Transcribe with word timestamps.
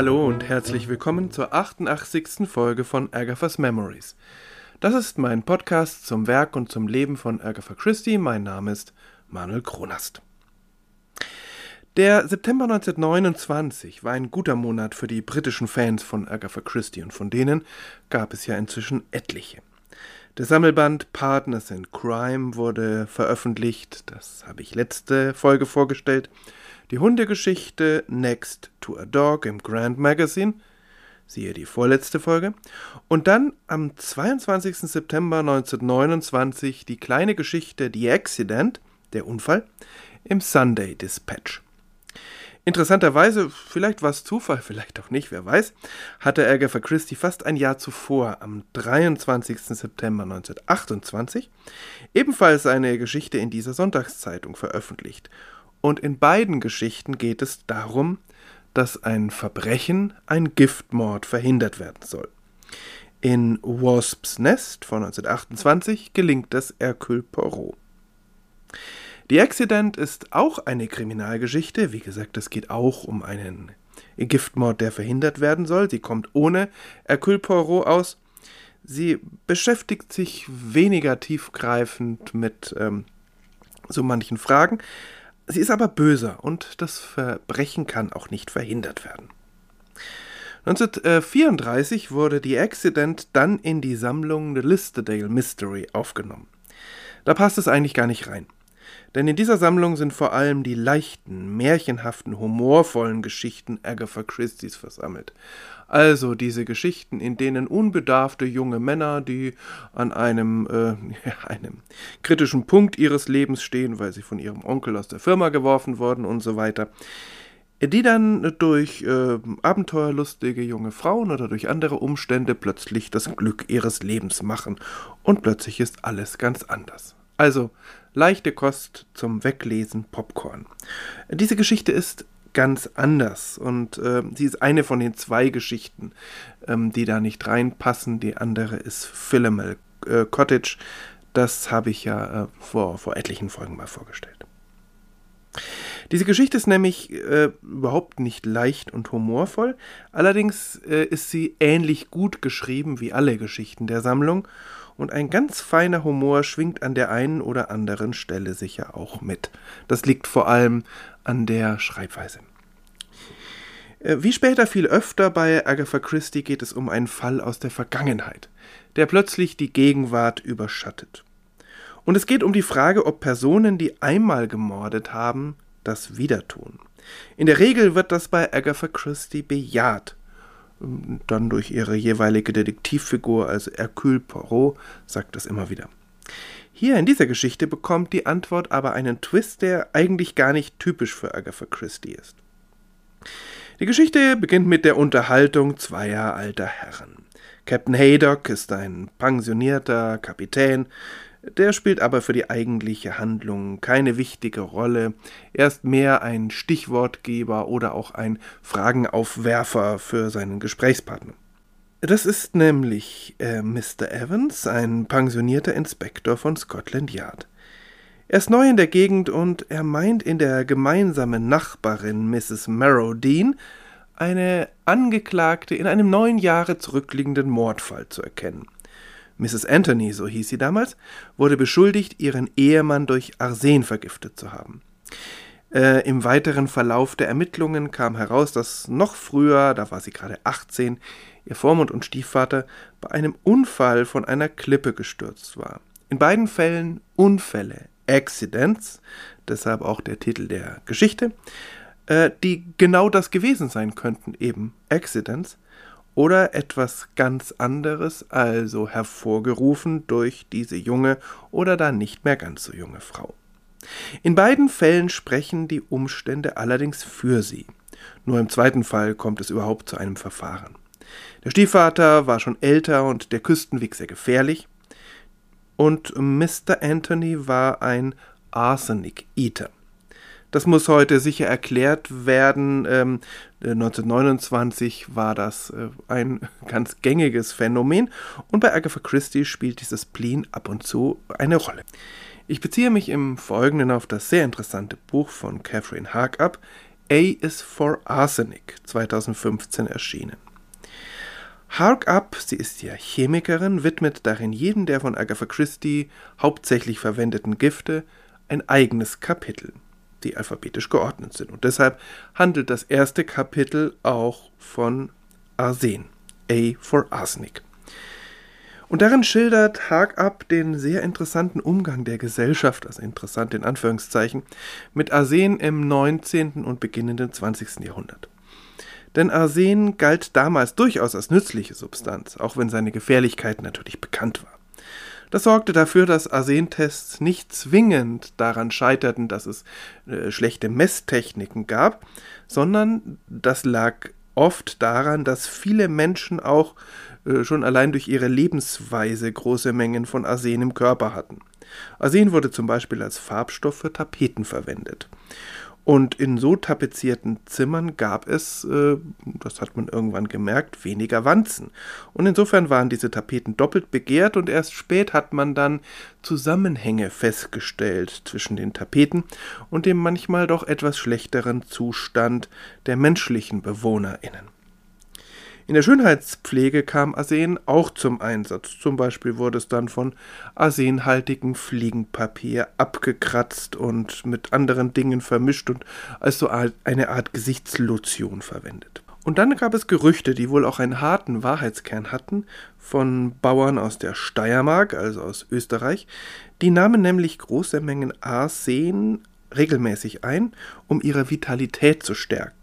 Hallo 0.00 0.26
und 0.26 0.48
herzlich 0.48 0.88
willkommen 0.88 1.30
zur 1.30 1.52
88. 1.52 2.48
Folge 2.48 2.84
von 2.84 3.12
Agatha's 3.12 3.58
Memories. 3.58 4.16
Das 4.80 4.94
ist 4.94 5.18
mein 5.18 5.42
Podcast 5.42 6.06
zum 6.06 6.26
Werk 6.26 6.56
und 6.56 6.72
zum 6.72 6.88
Leben 6.88 7.18
von 7.18 7.42
Agatha 7.42 7.74
Christie. 7.74 8.16
Mein 8.16 8.42
Name 8.42 8.72
ist 8.72 8.94
Manuel 9.28 9.60
Kronast. 9.60 10.22
Der 11.98 12.26
September 12.26 12.64
1929 12.64 14.02
war 14.02 14.14
ein 14.14 14.30
guter 14.30 14.56
Monat 14.56 14.94
für 14.94 15.06
die 15.06 15.20
britischen 15.20 15.68
Fans 15.68 16.02
von 16.02 16.26
Agatha 16.26 16.62
Christie 16.62 17.02
und 17.02 17.12
von 17.12 17.28
denen 17.28 17.66
gab 18.08 18.32
es 18.32 18.46
ja 18.46 18.56
inzwischen 18.56 19.02
etliche. 19.10 19.60
Der 20.38 20.46
Sammelband 20.46 21.12
Partners 21.12 21.70
in 21.70 21.92
Crime 21.92 22.54
wurde 22.54 23.06
veröffentlicht, 23.06 24.10
das 24.10 24.46
habe 24.46 24.62
ich 24.62 24.74
letzte 24.74 25.34
Folge 25.34 25.66
vorgestellt. 25.66 26.30
Die 26.90 26.98
Hundegeschichte 26.98 28.04
Next 28.08 28.70
to 28.80 28.98
a 28.98 29.04
Dog 29.04 29.46
im 29.46 29.58
Grand 29.58 29.98
Magazine, 29.98 30.54
siehe 31.24 31.52
die 31.52 31.64
vorletzte 31.64 32.18
Folge. 32.18 32.52
Und 33.06 33.28
dann 33.28 33.52
am 33.68 33.96
22. 33.96 34.76
September 34.78 35.38
1929 35.38 36.84
die 36.84 36.96
kleine 36.96 37.36
Geschichte 37.36 37.92
The 37.94 38.10
Accident, 38.10 38.80
der 39.12 39.28
Unfall, 39.28 39.66
im 40.24 40.40
Sunday 40.40 40.96
Dispatch. 40.96 41.62
Interessanterweise, 42.64 43.50
vielleicht 43.50 44.02
war 44.02 44.10
es 44.10 44.24
Zufall, 44.24 44.58
vielleicht 44.62 44.98
auch 44.98 45.10
nicht, 45.10 45.30
wer 45.30 45.46
weiß, 45.46 45.72
hatte 46.18 46.46
Agatha 46.46 46.80
Christie 46.80 47.14
fast 47.14 47.46
ein 47.46 47.54
Jahr 47.56 47.78
zuvor, 47.78 48.42
am 48.42 48.64
23. 48.72 49.60
September 49.60 50.24
1928, 50.24 51.50
ebenfalls 52.14 52.66
eine 52.66 52.98
Geschichte 52.98 53.38
in 53.38 53.50
dieser 53.50 53.74
Sonntagszeitung 53.74 54.56
veröffentlicht. 54.56 55.30
Und 55.80 56.00
in 56.00 56.18
beiden 56.18 56.60
Geschichten 56.60 57.18
geht 57.18 57.42
es 57.42 57.66
darum, 57.66 58.18
dass 58.74 59.02
ein 59.02 59.30
Verbrechen, 59.30 60.12
ein 60.26 60.54
Giftmord 60.54 61.26
verhindert 61.26 61.80
werden 61.80 62.02
soll. 62.04 62.28
In 63.20 63.58
Wasp's 63.62 64.38
Nest 64.38 64.84
von 64.84 65.04
1928 65.04 66.12
gelingt 66.12 66.54
es 66.54 66.74
Hercule 66.78 67.22
Poirot. 67.22 67.76
The 69.28 69.40
Accident 69.40 69.96
ist 69.96 70.32
auch 70.32 70.58
eine 70.66 70.88
Kriminalgeschichte. 70.88 71.92
Wie 71.92 72.00
gesagt, 72.00 72.36
es 72.36 72.50
geht 72.50 72.70
auch 72.70 73.04
um 73.04 73.22
einen 73.22 73.72
Giftmord, 74.16 74.80
der 74.80 74.92
verhindert 74.92 75.40
werden 75.40 75.66
soll. 75.66 75.90
Sie 75.90 75.98
kommt 75.98 76.28
ohne 76.32 76.68
Hercule 77.06 77.38
Poirot 77.38 77.86
aus. 77.86 78.18
Sie 78.82 79.20
beschäftigt 79.46 80.12
sich 80.12 80.46
weniger 80.48 81.20
tiefgreifend 81.20 82.34
mit 82.34 82.74
ähm, 82.78 83.04
so 83.88 84.02
manchen 84.02 84.38
Fragen. 84.38 84.78
Sie 85.50 85.60
ist 85.60 85.70
aber 85.70 85.88
böser 85.88 86.44
und 86.44 86.80
das 86.80 87.00
Verbrechen 87.00 87.86
kann 87.86 88.12
auch 88.12 88.30
nicht 88.30 88.52
verhindert 88.52 89.04
werden. 89.04 89.30
1934 90.64 92.12
wurde 92.12 92.40
The 92.42 92.58
Accident 92.58 93.28
dann 93.32 93.58
in 93.58 93.80
die 93.80 93.96
Sammlung 93.96 94.54
The 94.54 94.60
Listerdale 94.60 95.28
Mystery 95.28 95.88
aufgenommen. 95.92 96.46
Da 97.24 97.34
passt 97.34 97.58
es 97.58 97.66
eigentlich 97.66 97.94
gar 97.94 98.06
nicht 98.06 98.28
rein. 98.28 98.46
Denn 99.14 99.26
in 99.26 99.34
dieser 99.34 99.56
Sammlung 99.56 99.96
sind 99.96 100.12
vor 100.12 100.32
allem 100.32 100.62
die 100.62 100.74
leichten, 100.74 101.56
märchenhaften, 101.56 102.38
humorvollen 102.38 103.22
Geschichten 103.22 103.80
Agatha 103.82 104.22
Christie's 104.22 104.76
versammelt. 104.76 105.32
Also 105.88 106.36
diese 106.36 106.64
Geschichten, 106.64 107.18
in 107.18 107.36
denen 107.36 107.66
unbedarfte 107.66 108.44
junge 108.44 108.78
Männer, 108.78 109.20
die 109.20 109.54
an 109.92 110.12
einem, 110.12 110.68
äh, 110.70 110.94
einem 111.48 111.78
kritischen 112.22 112.66
Punkt 112.66 112.98
ihres 112.98 113.26
Lebens 113.26 113.62
stehen, 113.64 113.98
weil 113.98 114.12
sie 114.12 114.22
von 114.22 114.38
ihrem 114.38 114.64
Onkel 114.64 114.96
aus 114.96 115.08
der 115.08 115.18
Firma 115.18 115.48
geworfen 115.48 115.98
wurden 115.98 116.24
und 116.24 116.40
so 116.40 116.54
weiter, 116.54 116.90
die 117.82 118.02
dann 118.02 118.54
durch 118.58 119.02
äh, 119.02 119.38
abenteuerlustige 119.62 120.62
junge 120.62 120.92
Frauen 120.92 121.32
oder 121.32 121.48
durch 121.48 121.68
andere 121.68 121.96
Umstände 121.96 122.54
plötzlich 122.54 123.10
das 123.10 123.34
Glück 123.34 123.64
ihres 123.66 124.04
Lebens 124.04 124.42
machen 124.44 124.78
und 125.24 125.42
plötzlich 125.42 125.80
ist 125.80 126.04
alles 126.04 126.38
ganz 126.38 126.62
anders. 126.62 127.16
Also 127.40 127.70
leichte 128.12 128.52
Kost 128.52 129.06
zum 129.14 129.44
Weglesen 129.44 130.04
Popcorn. 130.04 130.66
Diese 131.30 131.56
Geschichte 131.56 131.90
ist 131.90 132.26
ganz 132.52 132.90
anders 132.96 133.56
und 133.56 133.96
äh, 133.96 134.22
sie 134.34 134.44
ist 134.44 134.60
eine 134.60 134.84
von 134.84 135.00
den 135.00 135.14
zwei 135.14 135.48
Geschichten, 135.48 136.12
ähm, 136.68 136.92
die 136.92 137.06
da 137.06 137.18
nicht 137.18 137.46
reinpassen. 137.46 138.20
Die 138.20 138.36
andere 138.36 138.76
ist 138.76 139.06
Philomel 139.06 139.78
äh, 140.06 140.26
Cottage. 140.26 140.76
Das 141.32 141.70
habe 141.70 141.88
ich 141.88 142.04
ja 142.04 142.42
äh, 142.42 142.46
vor, 142.58 142.98
vor 142.98 143.16
etlichen 143.16 143.48
Folgen 143.48 143.74
mal 143.74 143.86
vorgestellt. 143.86 144.44
Diese 146.12 146.26
Geschichte 146.26 146.58
ist 146.58 146.66
nämlich 146.66 147.10
äh, 147.10 147.52
überhaupt 147.62 148.20
nicht 148.20 148.44
leicht 148.44 148.90
und 148.90 149.10
humorvoll, 149.12 149.78
allerdings 150.12 150.76
äh, 150.86 151.04
ist 151.04 151.30
sie 151.30 151.56
ähnlich 151.58 152.10
gut 152.10 152.42
geschrieben 152.42 153.00
wie 153.00 153.14
alle 153.14 153.38
Geschichten 153.38 153.86
der 153.86 154.02
Sammlung 154.02 154.46
und 154.96 155.12
ein 155.12 155.30
ganz 155.30 155.60
feiner 155.60 156.04
Humor 156.04 156.44
schwingt 156.44 156.82
an 156.82 156.94
der 156.94 157.10
einen 157.10 157.40
oder 157.40 157.70
anderen 157.70 158.12
Stelle 158.12 158.54
sicher 158.54 158.96
auch 158.96 159.20
mit. 159.20 159.50
Das 159.88 160.04
liegt 160.04 160.26
vor 160.26 160.48
allem 160.48 160.84
an 161.24 161.46
der 161.46 161.78
Schreibweise. 161.78 162.40
Äh, 164.00 164.18
wie 164.20 164.32
später 164.32 164.66
viel 164.66 164.86
öfter 164.86 165.30
bei 165.30 165.66
Agatha 165.66 165.98
Christie 165.98 166.42
geht 166.42 166.62
es 166.62 166.72
um 166.72 166.88
einen 166.88 167.06
Fall 167.06 167.40
aus 167.40 167.58
der 167.58 167.70
Vergangenheit, 167.70 168.48
der 168.96 169.06
plötzlich 169.06 169.56
die 169.56 169.72
Gegenwart 169.72 170.40
überschattet. 170.40 171.24
Und 172.04 172.16
es 172.16 172.26
geht 172.26 172.42
um 172.42 172.52
die 172.52 172.62
Frage, 172.62 173.06
ob 173.06 173.20
Personen, 173.20 173.78
die 173.78 174.00
einmal 174.02 174.48
gemordet 174.48 175.12
haben, 175.12 175.56
das 175.84 176.16
wieder 176.16 176.46
tun. 176.48 176.78
In 177.36 177.46
der 177.46 177.58
Regel 177.58 177.94
wird 177.94 178.12
das 178.12 178.28
bei 178.28 178.52
Agatha 178.52 178.88
Christie 178.88 179.42
bejaht 179.42 180.16
dann 181.26 181.50
durch 181.50 181.70
ihre 181.70 181.94
jeweilige 181.94 182.52
Detektivfigur, 182.52 183.48
also 183.48 183.70
Hercule 183.72 184.20
Poirot, 184.20 184.78
sagt 185.06 185.36
das 185.36 185.46
immer 185.46 185.70
wieder. 185.70 185.88
Hier 186.72 186.96
in 186.96 187.06
dieser 187.06 187.26
Geschichte 187.26 187.66
bekommt 187.66 188.12
die 188.12 188.26
Antwort 188.26 188.72
aber 188.72 188.94
einen 188.94 189.20
Twist, 189.20 189.62
der 189.62 189.88
eigentlich 189.92 190.34
gar 190.34 190.52
nicht 190.52 190.78
typisch 190.78 191.14
für 191.14 191.34
Agatha 191.34 191.66
Christie 191.66 192.12
ist. 192.12 192.36
Die 193.80 193.86
Geschichte 193.86 194.36
beginnt 194.36 194.66
mit 194.66 194.84
der 194.84 194.96
Unterhaltung 194.96 195.76
zweier 195.76 196.34
alter 196.34 196.66
Herren. 196.66 197.16
Captain 197.66 197.94
Haydock 197.94 198.48
ist 198.48 198.72
ein 198.72 199.10
pensionierter 199.18 200.18
Kapitän, 200.18 200.86
der 201.42 201.72
spielt 201.72 202.00
aber 202.00 202.20
für 202.20 202.32
die 202.32 202.50
eigentliche 202.50 203.18
Handlung 203.18 203.80
keine 203.80 204.16
wichtige 204.16 204.60
Rolle. 204.60 205.14
Er 205.52 205.66
ist 205.66 205.84
mehr 205.84 206.22
ein 206.22 206.50
Stichwortgeber 206.50 207.68
oder 207.68 207.94
auch 207.94 208.10
ein 208.12 208.38
Fragenaufwerfer 208.62 209.98
für 209.98 210.30
seinen 210.30 210.60
Gesprächspartner. 210.60 211.32
Das 212.02 212.24
ist 212.24 212.54
nämlich 212.54 213.34
äh, 213.38 213.62
Mr. 213.62 214.10
Evans, 214.10 214.66
ein 214.66 215.06
pensionierter 215.06 215.74
Inspektor 215.74 216.36
von 216.36 216.56
Scotland 216.56 217.12
Yard. 217.12 217.46
Er 218.28 218.38
ist 218.38 218.48
neu 218.48 218.68
in 218.68 218.76
der 218.76 218.86
Gegend 218.86 219.28
und 219.28 219.66
er 219.70 219.82
meint 219.82 220.22
in 220.22 220.38
der 220.38 220.64
gemeinsamen 220.64 221.48
Nachbarin 221.48 222.30
Mrs. 222.30 222.68
Marrowdean 222.68 223.56
eine 224.14 224.68
Angeklagte 224.84 225.74
in 225.74 225.86
einem 225.86 226.10
neun 226.10 226.38
Jahre 226.38 226.78
zurückliegenden 226.78 227.50
Mordfall 227.50 228.08
zu 228.08 228.22
erkennen. 228.22 228.66
Mrs. 229.40 229.64
Anthony, 229.64 230.12
so 230.12 230.28
hieß 230.28 230.48
sie 230.48 230.58
damals, 230.58 230.96
wurde 231.36 231.56
beschuldigt, 231.56 232.20
ihren 232.20 232.50
Ehemann 232.56 233.06
durch 233.06 233.32
Arsen 233.38 233.82
vergiftet 233.82 234.38
zu 234.38 234.52
haben. 234.52 234.82
Äh, 235.72 236.06
Im 236.06 236.24
weiteren 236.24 236.68
Verlauf 236.68 237.16
der 237.16 237.28
Ermittlungen 237.28 237.90
kam 237.90 238.16
heraus, 238.16 238.52
dass 238.52 238.88
noch 238.88 239.14
früher, 239.14 239.74
da 239.74 239.90
war 239.90 240.00
sie 240.00 240.10
gerade 240.10 240.38
18, 240.44 240.98
ihr 241.46 241.54
Vormund 241.54 241.90
und 241.90 242.04
Stiefvater 242.04 242.66
bei 243.00 243.10
einem 243.12 243.34
Unfall 243.44 244.04
von 244.04 244.24
einer 244.24 244.48
Klippe 244.48 244.92
gestürzt 244.92 245.56
war. 245.56 245.80
In 246.08 246.18
beiden 246.18 246.48
Fällen 246.48 247.00
Unfälle, 247.14 247.88
Accidents, 248.08 249.00
deshalb 249.46 249.82
auch 249.82 250.00
der 250.00 250.18
Titel 250.18 250.48
der 250.48 250.82
Geschichte, 250.86 251.32
äh, 252.06 252.30
die 252.42 252.64
genau 252.76 253.08
das 253.08 253.30
gewesen 253.30 253.68
sein 253.68 253.94
könnten, 253.94 254.34
eben 254.40 254.74
Accidents, 254.88 255.56
oder 256.14 256.54
etwas 256.54 257.08
ganz 257.16 257.54
anderes, 257.58 258.30
also 258.30 258.88
hervorgerufen 258.88 260.06
durch 260.06 260.46
diese 260.52 260.76
junge 260.76 261.18
oder 261.50 261.76
dann 261.76 261.98
nicht 261.98 262.24
mehr 262.24 262.36
ganz 262.36 262.64
so 262.64 262.72
junge 262.72 263.00
Frau. 263.00 263.34
In 264.22 264.34
beiden 264.34 264.68
Fällen 264.68 265.08
sprechen 265.08 265.68
die 265.68 265.80
Umstände 265.80 266.56
allerdings 266.56 267.02
für 267.02 267.42
sie. 267.42 267.66
Nur 268.24 268.38
im 268.38 268.48
zweiten 268.48 268.84
Fall 268.84 269.14
kommt 269.14 269.40
es 269.40 269.50
überhaupt 269.50 269.88
zu 269.88 269.96
einem 269.96 270.16
Verfahren. 270.16 270.74
Der 271.44 271.50
Stiefvater 271.50 272.26
war 272.26 272.40
schon 272.40 272.58
älter 272.60 273.04
und 273.04 273.32
der 273.32 273.40
Küstenweg 273.40 273.94
sehr 273.94 274.06
gefährlich. 274.06 274.68
Und 275.76 276.14
Mr. 276.16 276.82
Anthony 276.82 277.48
war 277.48 277.82
ein 277.82 278.14
Arsenic 278.50 279.26
Eater. 279.36 279.70
Das 280.50 280.66
muss 280.66 280.88
heute 280.88 281.20
sicher 281.20 281.46
erklärt 281.46 282.26
werden. 282.26 282.86
Ähm, 282.88 283.20
1929 283.62 285.06
äh, 285.08 285.16
war 285.16 285.34
das 285.34 285.70
äh, 285.70 285.88
ein 286.08 286.40
ganz 286.66 286.96
gängiges 287.02 287.52
Phänomen 287.52 288.10
und 288.50 288.60
bei 288.60 288.74
Agatha 288.74 289.00
Christie 289.00 289.44
spielt 289.44 289.80
dieses 289.80 290.02
Spleen 290.02 290.46
ab 290.52 290.68
und 290.68 290.82
zu 290.82 291.20
eine 291.38 291.56
Rolle. 291.56 291.84
Ich 292.48 292.60
beziehe 292.60 292.90
mich 292.90 293.08
im 293.08 293.36
Folgenden 293.36 293.92
auf 293.92 294.06
das 294.06 294.28
sehr 294.28 294.44
interessante 294.44 294.96
Buch 295.06 295.28
von 295.28 295.62
Catherine 295.62 296.12
Haag 296.12 296.40
ab, 296.40 296.58
A 297.12 297.14
is 297.14 297.62
for 297.62 298.00
Arsenic 298.04 298.76
2015 298.84 299.86
erschienen. 299.86 300.36
Hark 301.70 302.08
Up, 302.08 302.36
sie 302.36 302.56
ist 302.56 302.82
ja 302.82 302.94
Chemikerin, 302.94 303.84
widmet 303.84 304.26
darin 304.26 304.52
jedem 304.52 304.86
der 304.86 305.00
von 305.00 305.14
Agatha 305.16 305.46
Christie 305.46 306.10
hauptsächlich 306.40 306.98
verwendeten 306.98 307.58
Gifte 307.58 308.02
ein 308.48 308.68
eigenes 308.68 309.20
Kapitel, 309.20 309.72
die 310.24 310.36
alphabetisch 310.36 310.88
geordnet 310.88 311.32
sind. 311.32 311.50
Und 311.50 311.64
deshalb 311.64 312.00
handelt 312.34 312.70
das 312.70 312.82
erste 312.84 313.24
Kapitel 313.24 313.96
auch 314.02 314.50
von 314.58 315.10
Arsen, 315.56 316.06
A 316.50 316.72
for 316.78 317.06
Arsenic. 317.10 317.62
Und 318.88 319.02
darin 319.02 319.22
schildert 319.22 319.88
Hark 319.88 320.18
Up 320.18 320.48
den 320.48 320.76
sehr 320.76 321.02
interessanten 321.02 321.60
Umgang 321.60 322.04
der 322.04 322.18
Gesellschaft, 322.18 322.88
also 322.88 323.00
interessant 323.00 323.54
in 323.54 323.62
Anführungszeichen, 323.62 324.42
mit 324.94 325.12
Arsen 325.12 325.60
im 325.60 325.86
19. 325.86 326.64
und 326.64 326.80
beginnenden 326.80 327.32
20. 327.32 327.84
Jahrhundert. 327.84 328.28
Denn 329.16 329.30
Arsen 329.30 329.96
galt 329.96 330.36
damals 330.36 330.74
durchaus 330.74 331.14
als 331.14 331.30
nützliche 331.30 331.74
Substanz, 331.74 332.36
auch 332.36 332.56
wenn 332.56 332.68
seine 332.68 332.90
Gefährlichkeit 332.90 333.62
natürlich 333.62 334.00
bekannt 334.00 334.42
war. 334.42 334.59
Das 335.30 335.44
sorgte 335.44 335.72
dafür, 335.72 336.06
dass 336.06 336.26
Arsentests 336.26 337.20
nicht 337.20 337.52
zwingend 337.52 338.32
daran 338.36 338.70
scheiterten, 338.70 339.28
dass 339.28 339.46
es 339.46 339.64
äh, 340.06 340.30
schlechte 340.30 340.68
Messtechniken 340.68 341.66
gab, 341.66 342.04
sondern 342.48 343.18
das 343.28 343.64
lag 343.64 344.08
oft 344.34 344.82
daran, 344.82 345.24
dass 345.24 345.46
viele 345.46 345.88
Menschen 345.88 346.40
auch 346.40 346.74
äh, 347.24 347.44
schon 347.44 347.62
allein 347.62 347.92
durch 347.92 348.08
ihre 348.08 348.28
Lebensweise 348.28 349.30
große 349.30 349.72
Mengen 349.72 350.06
von 350.06 350.24
Arsen 350.24 350.62
im 350.62 350.74
Körper 350.74 351.14
hatten. 351.14 351.38
Arsen 351.98 352.32
wurde 352.32 352.50
zum 352.50 352.66
Beispiel 352.66 353.02
als 353.02 353.18
Farbstoff 353.18 353.78
für 353.78 353.92
Tapeten 353.92 354.44
verwendet. 354.44 355.08
Und 355.84 356.14
in 356.16 356.38
so 356.38 356.56
tapezierten 356.56 357.38
Zimmern 357.46 357.96
gab 357.96 358.28
es, 358.28 358.64
äh, 358.64 358.96
das 359.24 359.60
hat 359.60 359.76
man 359.76 359.88
irgendwann 359.88 360.28
gemerkt, 360.28 360.84
weniger 360.84 361.24
Wanzen. 361.24 361.70
Und 362.12 362.26
insofern 362.26 362.70
waren 362.70 362.90
diese 362.90 363.10
Tapeten 363.10 363.56
doppelt 363.56 363.90
begehrt 363.90 364.36
und 364.36 364.48
erst 364.48 364.74
spät 364.74 365.12
hat 365.12 365.32
man 365.32 365.54
dann 365.54 365.80
Zusammenhänge 366.22 367.10
festgestellt 367.10 368.22
zwischen 368.24 368.56
den 368.56 368.72
Tapeten 368.72 369.24
und 369.70 369.86
dem 369.86 369.96
manchmal 369.96 370.46
doch 370.46 370.64
etwas 370.64 370.98
schlechteren 370.98 371.62
Zustand 371.62 372.48
der 372.86 372.96
menschlichen 372.96 373.62
BewohnerInnen. 373.62 374.59
In 375.70 375.74
der 375.74 375.82
Schönheitspflege 375.82 376.82
kam 376.82 377.14
Arsen 377.14 377.56
auch 377.64 377.90
zum 377.90 378.20
Einsatz. 378.20 378.76
Zum 378.80 378.96
Beispiel 378.96 379.36
wurde 379.36 379.58
es 379.58 379.68
dann 379.68 379.86
von 379.86 380.14
arsenhaltigem 380.56 381.54
Fliegenpapier 381.54 382.66
abgekratzt 382.76 383.76
und 383.76 384.26
mit 384.26 384.52
anderen 384.52 384.92
Dingen 384.94 385.20
vermischt 385.20 385.70
und 385.70 385.84
als 386.18 386.40
so 386.40 386.48
eine 386.48 387.08
Art 387.10 387.32
Gesichtslotion 387.32 388.42
verwendet. 388.42 389.04
Und 389.22 389.38
dann 389.38 389.54
gab 389.54 389.72
es 389.72 389.86
Gerüchte, 389.86 390.34
die 390.34 390.50
wohl 390.50 390.64
auch 390.64 390.80
einen 390.80 391.00
harten 391.00 391.44
Wahrheitskern 391.44 392.10
hatten, 392.10 392.46
von 392.76 393.36
Bauern 393.40 393.78
aus 393.78 393.96
der 393.96 394.14
Steiermark, 394.14 394.94
also 394.94 395.22
aus 395.22 395.46
Österreich. 395.52 396.08
Die 396.62 396.72
nahmen 396.72 397.00
nämlich 397.00 397.38
große 397.38 397.80
Mengen 397.80 398.12
Arsen 398.20 399.22
regelmäßig 399.56 400.24
ein, 400.24 400.52
um 400.88 401.00
ihre 401.00 401.30
Vitalität 401.30 402.02
zu 402.02 402.14
stärken. 402.14 402.59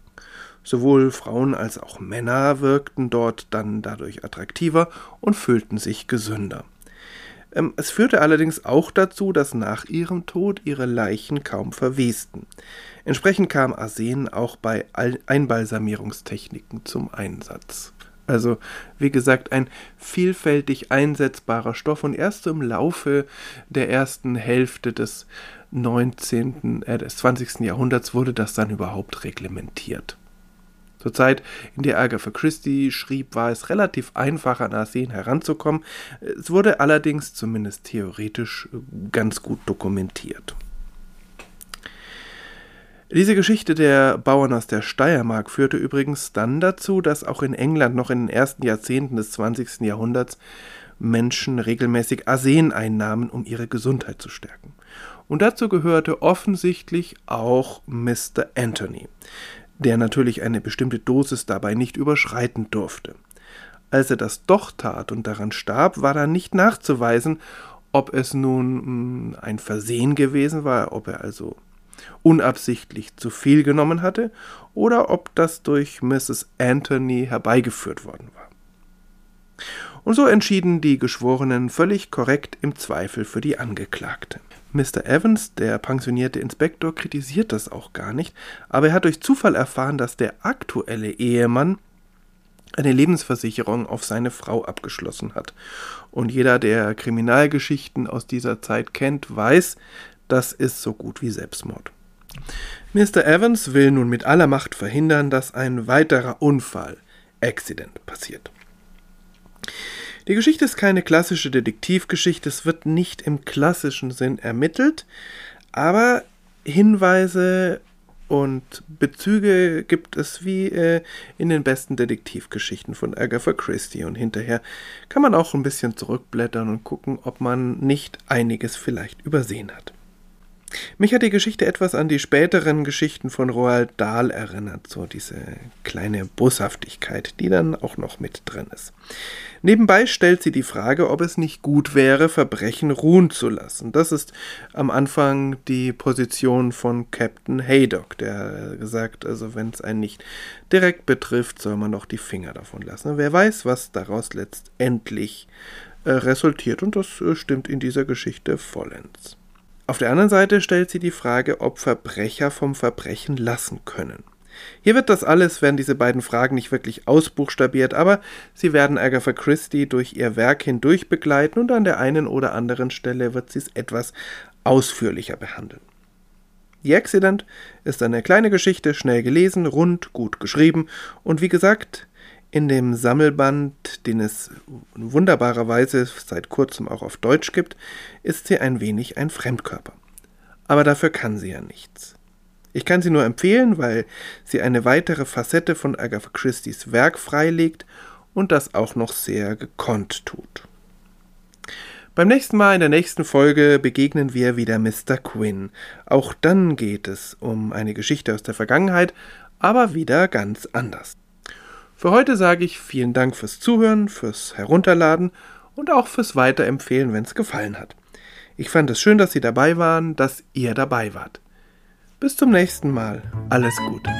Sowohl 0.68 1.12
Frauen 1.12 1.54
als 1.54 1.78
auch 1.78 1.98
Männer 1.98 2.60
wirkten 2.60 3.08
dort 3.08 3.46
dann 3.52 3.80
dadurch 3.80 4.22
attraktiver 4.22 4.90
und 5.22 5.32
fühlten 5.32 5.78
sich 5.78 6.08
gesünder. 6.08 6.62
Ähm, 7.54 7.72
es 7.78 7.90
führte 7.90 8.20
allerdings 8.20 8.66
auch 8.66 8.90
dazu, 8.90 9.32
dass 9.32 9.54
nach 9.54 9.86
ihrem 9.86 10.26
Tod 10.26 10.60
ihre 10.64 10.84
Leichen 10.84 11.42
kaum 11.42 11.72
verwesten. 11.72 12.44
Entsprechend 13.06 13.48
kam 13.48 13.72
Arsen 13.72 14.28
auch 14.28 14.56
bei 14.56 14.84
Einbalsamierungstechniken 14.92 16.84
zum 16.84 17.14
Einsatz. 17.14 17.94
Also, 18.26 18.58
wie 18.98 19.10
gesagt, 19.10 19.52
ein 19.52 19.70
vielfältig 19.96 20.92
einsetzbarer 20.92 21.72
Stoff 21.72 22.04
und 22.04 22.12
erst 22.12 22.46
im 22.46 22.60
Laufe 22.60 23.24
der 23.70 23.88
ersten 23.88 24.34
Hälfte 24.34 24.92
des 24.92 25.26
19., 25.70 26.82
äh, 26.82 26.98
des 26.98 27.16
20. 27.16 27.60
Jahrhunderts 27.60 28.12
wurde 28.12 28.34
das 28.34 28.52
dann 28.52 28.68
überhaupt 28.68 29.24
reglementiert. 29.24 30.18
Zur 30.98 31.14
Zeit, 31.14 31.42
in 31.76 31.82
der 31.82 31.98
Agatha 31.98 32.30
Christie 32.30 32.90
schrieb, 32.90 33.34
war 33.34 33.50
es 33.50 33.70
relativ 33.70 34.10
einfach, 34.14 34.60
an 34.60 34.74
Arsen 34.74 35.10
heranzukommen. 35.10 35.84
Es 36.20 36.50
wurde 36.50 36.80
allerdings 36.80 37.34
zumindest 37.34 37.84
theoretisch 37.84 38.68
ganz 39.12 39.42
gut 39.42 39.60
dokumentiert. 39.66 40.56
Diese 43.10 43.34
Geschichte 43.34 43.74
der 43.74 44.18
Bauern 44.18 44.52
aus 44.52 44.66
der 44.66 44.82
Steiermark 44.82 45.50
führte 45.50 45.78
übrigens 45.78 46.32
dann 46.32 46.60
dazu, 46.60 47.00
dass 47.00 47.24
auch 47.24 47.42
in 47.42 47.54
England 47.54 47.94
noch 47.94 48.10
in 48.10 48.26
den 48.26 48.28
ersten 48.28 48.66
Jahrzehnten 48.66 49.16
des 49.16 49.30
20. 49.30 49.80
Jahrhunderts 49.80 50.36
Menschen 50.98 51.58
regelmäßig 51.58 52.28
Arsen 52.28 52.70
einnahmen, 52.70 53.30
um 53.30 53.46
ihre 53.46 53.66
Gesundheit 53.66 54.20
zu 54.20 54.28
stärken. 54.28 54.74
Und 55.26 55.40
dazu 55.40 55.70
gehörte 55.70 56.20
offensichtlich 56.20 57.14
auch 57.24 57.82
Mr. 57.86 58.48
Anthony 58.54 59.08
der 59.78 59.96
natürlich 59.96 60.42
eine 60.42 60.60
bestimmte 60.60 60.98
Dosis 60.98 61.46
dabei 61.46 61.74
nicht 61.74 61.96
überschreiten 61.96 62.70
durfte. 62.70 63.14
Als 63.90 64.10
er 64.10 64.16
das 64.16 64.44
doch 64.44 64.72
tat 64.72 65.12
und 65.12 65.26
daran 65.26 65.52
starb, 65.52 66.02
war 66.02 66.14
dann 66.14 66.32
nicht 66.32 66.54
nachzuweisen, 66.54 67.40
ob 67.92 68.12
es 68.12 68.34
nun 68.34 68.82
hm, 68.82 69.36
ein 69.40 69.58
Versehen 69.58 70.14
gewesen 70.14 70.64
war, 70.64 70.92
ob 70.92 71.08
er 71.08 71.22
also 71.22 71.56
unabsichtlich 72.22 73.16
zu 73.16 73.30
viel 73.30 73.62
genommen 73.62 74.02
hatte, 74.02 74.30
oder 74.74 75.10
ob 75.10 75.34
das 75.34 75.62
durch 75.62 76.02
Mrs. 76.02 76.50
Anthony 76.58 77.26
herbeigeführt 77.26 78.04
worden 78.04 78.30
war. 78.34 78.48
Und 80.04 80.14
so 80.14 80.26
entschieden 80.26 80.80
die 80.80 80.98
Geschworenen 80.98 81.70
völlig 81.70 82.10
korrekt 82.10 82.58
im 82.60 82.76
Zweifel 82.76 83.24
für 83.24 83.40
die 83.40 83.58
Angeklagte. 83.58 84.40
Mr. 84.72 85.06
Evans, 85.06 85.54
der 85.54 85.78
pensionierte 85.78 86.40
Inspektor, 86.40 86.94
kritisiert 86.94 87.52
das 87.52 87.70
auch 87.70 87.92
gar 87.92 88.12
nicht, 88.12 88.34
aber 88.68 88.88
er 88.88 88.92
hat 88.92 89.04
durch 89.04 89.20
Zufall 89.20 89.54
erfahren, 89.54 89.98
dass 89.98 90.16
der 90.16 90.34
aktuelle 90.42 91.10
Ehemann 91.10 91.78
eine 92.76 92.92
Lebensversicherung 92.92 93.86
auf 93.86 94.04
seine 94.04 94.30
Frau 94.30 94.64
abgeschlossen 94.64 95.34
hat. 95.34 95.54
Und 96.10 96.30
jeder, 96.30 96.58
der 96.58 96.94
Kriminalgeschichten 96.94 98.06
aus 98.06 98.26
dieser 98.26 98.62
Zeit 98.62 98.94
kennt, 98.94 99.34
weiß, 99.34 99.76
das 100.28 100.52
ist 100.52 100.82
so 100.82 100.92
gut 100.92 101.22
wie 101.22 101.30
Selbstmord. 101.30 101.90
Mr. 102.92 103.24
Evans 103.26 103.72
will 103.72 103.90
nun 103.90 104.08
mit 104.08 104.24
aller 104.24 104.46
Macht 104.46 104.74
verhindern, 104.74 105.30
dass 105.30 105.54
ein 105.54 105.86
weiterer 105.86 106.42
Unfall, 106.42 106.98
Accident, 107.40 108.04
passiert. 108.06 108.50
Die 110.28 110.34
Geschichte 110.34 110.66
ist 110.66 110.76
keine 110.76 111.00
klassische 111.00 111.50
Detektivgeschichte, 111.50 112.50
es 112.50 112.66
wird 112.66 112.84
nicht 112.84 113.22
im 113.22 113.46
klassischen 113.46 114.10
Sinn 114.10 114.38
ermittelt, 114.38 115.06
aber 115.72 116.22
Hinweise 116.64 117.80
und 118.28 118.82
Bezüge 118.88 119.84
gibt 119.84 120.18
es 120.18 120.44
wie 120.44 120.66
äh, 120.66 121.00
in 121.38 121.48
den 121.48 121.62
besten 121.62 121.96
Detektivgeschichten 121.96 122.94
von 122.94 123.16
Agatha 123.16 123.54
Christie. 123.54 124.04
Und 124.04 124.16
hinterher 124.16 124.60
kann 125.08 125.22
man 125.22 125.34
auch 125.34 125.54
ein 125.54 125.62
bisschen 125.62 125.96
zurückblättern 125.96 126.68
und 126.68 126.84
gucken, 126.84 127.18
ob 127.22 127.40
man 127.40 127.78
nicht 127.78 128.18
einiges 128.26 128.76
vielleicht 128.76 129.24
übersehen 129.24 129.74
hat. 129.74 129.94
Mich 130.98 131.14
hat 131.14 131.22
die 131.22 131.30
Geschichte 131.30 131.66
etwas 131.66 131.94
an 131.94 132.08
die 132.08 132.18
späteren 132.18 132.84
Geschichten 132.84 133.30
von 133.30 133.50
Roald 133.50 133.90
Dahl 133.96 134.30
erinnert, 134.30 134.86
so 134.86 135.06
diese 135.06 135.36
kleine 135.84 136.24
Boshaftigkeit, 136.24 137.34
die 137.40 137.48
dann 137.48 137.74
auch 137.74 137.96
noch 137.96 138.20
mit 138.20 138.42
drin 138.44 138.66
ist. 138.74 138.92
Nebenbei 139.62 140.06
stellt 140.06 140.42
sie 140.42 140.52
die 140.52 140.62
Frage, 140.62 141.10
ob 141.10 141.20
es 141.20 141.36
nicht 141.36 141.62
gut 141.62 141.94
wäre, 141.94 142.28
Verbrechen 142.28 142.90
ruhen 142.90 143.30
zu 143.30 143.48
lassen. 143.48 143.92
Das 143.92 144.12
ist 144.12 144.32
am 144.72 144.90
Anfang 144.90 145.56
die 145.66 145.92
Position 145.92 146.72
von 146.72 147.10
Captain 147.10 147.60
Haydock, 147.60 148.16
der 148.18 148.76
gesagt, 148.78 149.26
also 149.26 149.54
wenn 149.54 149.70
es 149.70 149.80
einen 149.80 150.00
nicht 150.00 150.24
direkt 150.72 151.06
betrifft, 151.06 151.60
soll 151.60 151.76
man 151.76 151.92
doch 151.92 152.04
die 152.04 152.18
Finger 152.18 152.52
davon 152.52 152.82
lassen. 152.82 153.16
Wer 153.16 153.32
weiß, 153.32 153.64
was 153.64 153.90
daraus 153.90 154.32
letztendlich 154.34 155.48
äh, 156.04 156.12
resultiert, 156.12 156.82
und 156.82 156.94
das 156.94 157.20
äh, 157.20 157.34
stimmt 157.34 157.68
in 157.68 157.80
dieser 157.80 158.04
Geschichte 158.04 158.58
vollends. 158.58 159.36
Auf 159.88 159.96
der 159.96 160.10
anderen 160.10 160.28
Seite 160.28 160.60
stellt 160.60 160.90
sie 160.90 160.98
die 160.98 161.10
Frage, 161.10 161.62
ob 161.62 161.78
Verbrecher 161.78 162.50
vom 162.50 162.74
Verbrechen 162.74 163.38
lassen 163.38 163.80
können. 163.86 164.22
Hier 164.82 164.94
wird 164.94 165.08
das 165.08 165.24
alles, 165.24 165.62
werden 165.62 165.78
diese 165.78 165.94
beiden 165.94 166.20
Fragen 166.20 166.56
nicht 166.56 166.70
wirklich 166.70 167.08
ausbuchstabiert, 167.08 167.94
aber 167.94 168.20
sie 168.52 168.74
werden 168.74 168.98
Agatha 168.98 169.32
Christie 169.32 169.86
durch 169.86 170.12
ihr 170.12 170.36
Werk 170.36 170.62
hindurch 170.62 171.08
begleiten 171.08 171.58
und 171.58 171.72
an 171.72 171.84
der 171.84 171.98
einen 171.98 172.26
oder 172.26 172.52
anderen 172.52 172.90
Stelle 172.90 173.32
wird 173.32 173.50
sie 173.50 173.60
es 173.60 173.68
etwas 173.68 174.12
ausführlicher 174.62 175.36
behandeln. 175.38 175.80
The 176.82 176.94
Accident 176.94 177.46
ist 177.84 178.02
eine 178.02 178.22
kleine 178.22 178.50
Geschichte, 178.50 178.92
schnell 178.92 179.22
gelesen, 179.22 179.64
rund, 179.64 180.12
gut 180.12 180.38
geschrieben 180.38 180.88
und 181.24 181.40
wie 181.40 181.48
gesagt, 181.48 182.07
in 182.50 182.68
dem 182.68 182.94
Sammelband, 182.94 184.06
den 184.06 184.20
es 184.20 184.50
wunderbarerweise 184.94 186.06
seit 186.06 186.48
kurzem 186.48 186.88
auch 186.88 187.02
auf 187.02 187.16
Deutsch 187.16 187.52
gibt, 187.52 187.76
ist 188.22 188.46
sie 188.46 188.58
ein 188.58 188.80
wenig 188.80 189.18
ein 189.18 189.30
Fremdkörper. 189.30 189.92
Aber 190.66 190.84
dafür 190.84 191.10
kann 191.10 191.38
sie 191.38 191.50
ja 191.50 191.60
nichts. 191.60 192.14
Ich 192.72 192.84
kann 192.84 193.02
sie 193.02 193.10
nur 193.10 193.24
empfehlen, 193.24 193.78
weil 193.78 194.06
sie 194.44 194.60
eine 194.60 194.84
weitere 194.84 195.24
Facette 195.24 195.74
von 195.74 195.96
Agatha 195.96 196.30
Christie's 196.32 196.92
Werk 196.92 197.18
freilegt 197.18 197.86
und 198.34 198.52
das 198.52 198.74
auch 198.74 198.94
noch 198.94 199.12
sehr 199.12 199.56
gekonnt 199.56 200.24
tut. 200.26 200.64
Beim 202.14 202.28
nächsten 202.28 202.56
Mal 202.56 202.74
in 202.74 202.80
der 202.80 202.88
nächsten 202.88 203.24
Folge 203.24 203.78
begegnen 203.78 204.34
wir 204.34 204.56
wieder 204.56 204.78
Mr. 204.78 205.18
Quinn. 205.22 205.70
Auch 206.04 206.34
dann 206.34 206.76
geht 206.76 207.08
es 207.08 207.36
um 207.40 207.72
eine 207.72 207.94
Geschichte 207.94 208.34
aus 208.34 208.42
der 208.42 208.54
Vergangenheit, 208.54 209.14
aber 209.58 209.94
wieder 209.94 210.28
ganz 210.28 210.68
anders. 210.72 211.16
Für 211.98 212.12
heute 212.12 212.36
sage 212.36 212.64
ich 212.64 212.78
vielen 212.78 213.12
Dank 213.12 213.34
fürs 213.34 213.58
Zuhören, 213.58 214.08
fürs 214.08 214.56
Herunterladen 214.56 215.32
und 215.74 215.90
auch 215.90 216.06
fürs 216.06 216.36
Weiterempfehlen, 216.36 217.12
wenn 217.12 217.24
es 217.24 217.34
gefallen 217.34 217.76
hat. 217.76 217.96
Ich 218.56 218.70
fand 218.70 218.88
es 218.88 219.00
schön, 219.00 219.18
dass 219.18 219.32
Sie 219.32 219.40
dabei 219.40 219.78
waren, 219.78 220.14
dass 220.14 220.44
ihr 220.52 220.74
dabei 220.74 221.12
wart. 221.14 221.40
Bis 222.20 222.36
zum 222.36 222.50
nächsten 222.50 222.92
Mal. 222.92 223.22
Alles 223.50 223.74
Gute. 223.88 224.10